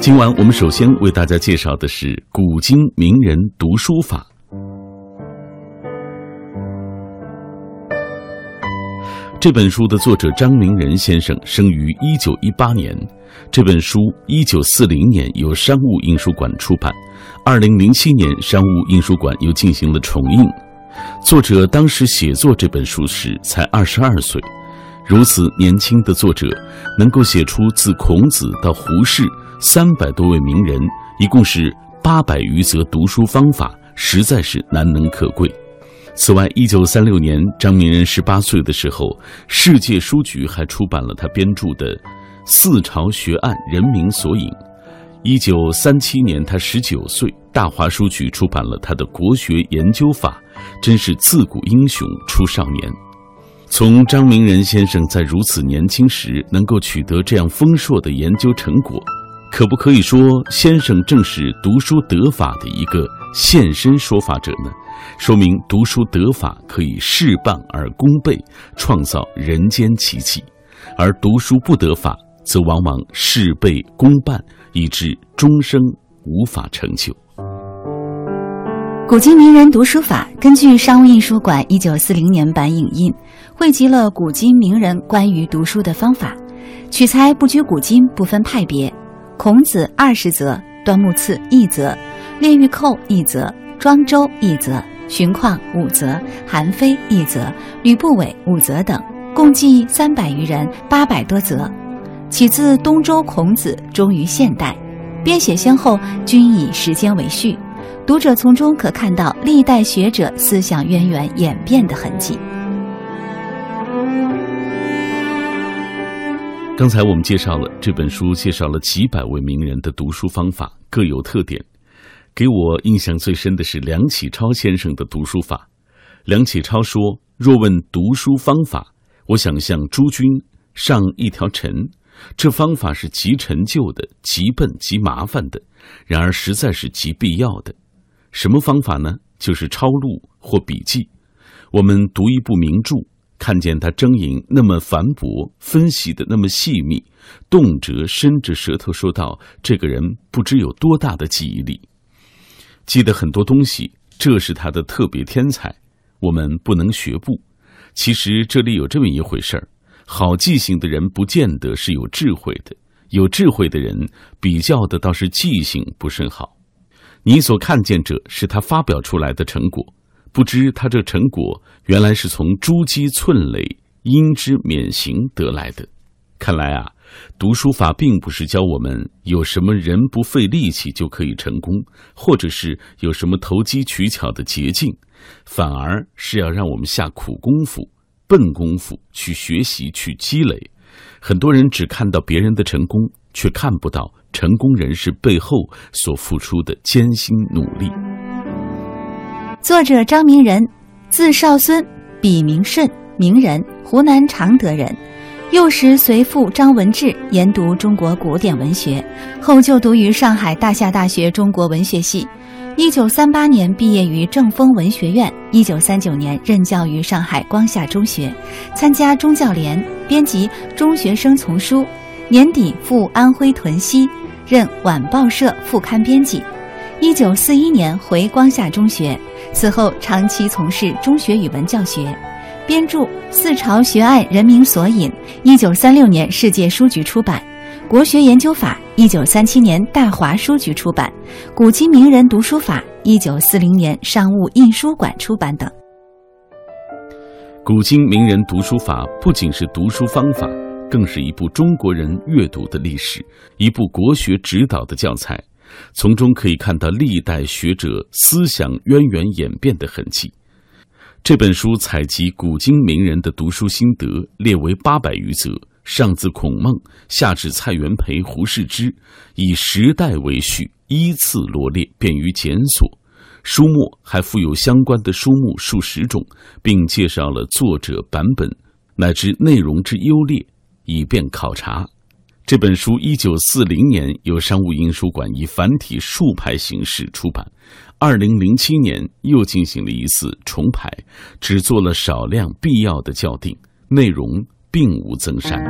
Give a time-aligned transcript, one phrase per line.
[0.00, 4.26] 今晚我们首先为大家介绍的是《古今名人读书法》。
[9.38, 12.96] 这本书的作者张明仁先生生于一九一八年，
[13.50, 16.90] 这本书一九四零年由商务印书馆出版，
[17.44, 20.42] 二零零七年商务印书馆又进行了重印。
[21.22, 24.40] 作者当时写作这本书时才二十二岁，
[25.06, 26.46] 如此年轻的作者
[26.98, 29.24] 能够写出自孔子到胡适。
[29.62, 30.80] 三百多位名人，
[31.18, 31.70] 一共是
[32.02, 35.54] 八百余则读书方法，实在是难能可贵。
[36.14, 39.14] 此外，一九三六年，张明仁十八岁的时候，
[39.48, 41.94] 世界书局还出版了他编著的
[42.46, 44.48] 《四朝学案人民索引》。
[45.22, 50.42] 一九三七年，他十九岁，大华书局出版了他的《国学研究法》，
[50.82, 52.90] 真是自古英雄出少年。
[53.66, 58.98] 从张明仁先生在如此年轻时能够取得这样丰硕的研究成果。
[59.50, 60.18] 可不可以说，
[60.48, 64.70] 先生正是读书得法的一个现身说法者呢？
[65.18, 68.38] 说明读书得法可以事半而功倍，
[68.76, 70.40] 创造人间奇迹；
[70.96, 74.42] 而读书不得法，则往往事倍功半，
[74.72, 75.80] 以致终生
[76.24, 77.14] 无法成就。
[79.08, 83.12] 古今名人读书法根据商务印书馆一九四零年版影印，
[83.54, 86.34] 汇集了古今名人关于读书的方法，
[86.90, 88.92] 取材不拘古今，不分派别。
[89.42, 91.96] 孔子二十则，端木赐一则，
[92.40, 97.50] 列御寇一则，庄周一则，荀况五则，韩非一则，
[97.82, 99.02] 吕不韦五则等，
[99.34, 101.66] 共计三百余人，八百多则。
[102.28, 104.76] 起自东周孔子，终于现代，
[105.24, 107.58] 编写先后均以时间为序，
[108.06, 112.38] 读者从中可看到历代学者思想渊源演变的痕迹。
[116.80, 121.62] 刚才我们介绍了这本书，介绍了几百位名人的读书方法，各有特点。
[122.34, 125.68] 给我印象最深的是梁启超先生的读书法。
[126.24, 128.94] 梁启超说：“若问读书方法，
[129.26, 130.26] 我想向诸君
[130.72, 131.70] 上一条陈。
[132.34, 135.60] 这方法是极陈旧的、极笨、极麻烦的，
[136.06, 137.74] 然而实在是极必要的。
[138.32, 139.16] 什么方法呢？
[139.38, 141.10] 就是抄录或笔记。
[141.72, 142.96] 我们读一部名著。”
[143.40, 147.02] 看见他狰狞那么繁驳，分析的那么细密，
[147.48, 151.80] 动辄伸着舌头说道：“这个人不知有多大的记忆力，
[152.84, 155.74] 记得很多东西，这是他的特别天才。
[156.20, 157.40] 我们不能学步。
[157.94, 159.66] 其实这里有这么一回事儿：
[160.06, 162.76] 好记性的人不见得是有智慧的，
[163.08, 164.06] 有智慧的人
[164.38, 166.58] 比较的倒是记性不甚好。
[167.22, 169.82] 你所看见者是他发表出来的成果。”
[170.32, 175.86] 不知他这成果原来是从珠玑寸累、因之免刑得来的。
[176.38, 176.90] 看来啊，
[177.38, 181.74] 读书法并不是教我们有什么人不费力气就可以成功，
[182.14, 184.96] 或者是有什么投机取巧的捷径，
[185.44, 187.90] 反而是要让我们下苦功夫、
[188.26, 190.70] 笨功夫去学习、去积累。
[191.20, 198.09] 很多人只看到别人的成功，却看不到成功人士背后所付出的艰辛努力。
[199.62, 200.66] 作者张明仁，
[201.10, 201.84] 字少孙，
[202.18, 202.88] 笔名顺，
[203.18, 204.94] 名人，湖南常德人。
[205.50, 209.04] 幼时随父张文志研读中国古典文学，
[209.38, 212.26] 后就读于上海大夏大学中国文学系。
[212.76, 218.32] 一九三八年毕业于正风文学院，一九三九年任教于上海光夏中学，
[218.74, 221.82] 参加中教联，编辑《中学生丛书》。
[222.30, 224.08] 年底赴安徽屯溪，
[224.46, 226.42] 任晚报社副刊编辑。
[227.00, 229.18] 一九四一年回光夏中学。
[229.52, 232.16] 此后长期从事中学语文教学，
[232.66, 232.98] 编著
[233.30, 235.10] 《四朝学案人民索引》，
[235.42, 237.38] 一九三六年世界书局出版；
[237.88, 241.10] 《国学研究法》，一九三七年大华书局出版；
[241.54, 245.68] 《古今名人读书法》，一九四零年商务印书馆出版等。
[247.64, 250.48] 《古今名人读书法》不仅是读书方法，
[250.90, 253.24] 更是一部中国人阅读的历史，
[253.58, 255.38] 一部国学指导的教材。
[255.92, 260.32] 从中可以看到历代学者思想渊源演变的痕迹。
[261.22, 264.06] 这本书采集古今名人的读书心得，
[264.38, 265.50] 列为八百余则，
[265.84, 266.72] 上自孔孟，
[267.08, 268.94] 下至蔡元培、胡适之，
[269.34, 272.98] 以时代为序，依次罗列，便于检索。
[273.42, 276.24] 书末还附有相关的书目数十种，
[276.62, 278.48] 并介绍了作者、版本
[278.96, 280.46] 乃至内容之优劣，
[280.84, 281.86] 以便考察。
[282.50, 287.46] 这本书一九四零年由商务印书馆以繁体竖排形式出版，
[288.00, 290.90] 二零零七年又进行了一次重排，
[291.40, 293.56] 只做了少量必要的校订，
[293.86, 295.60] 内容并无增删。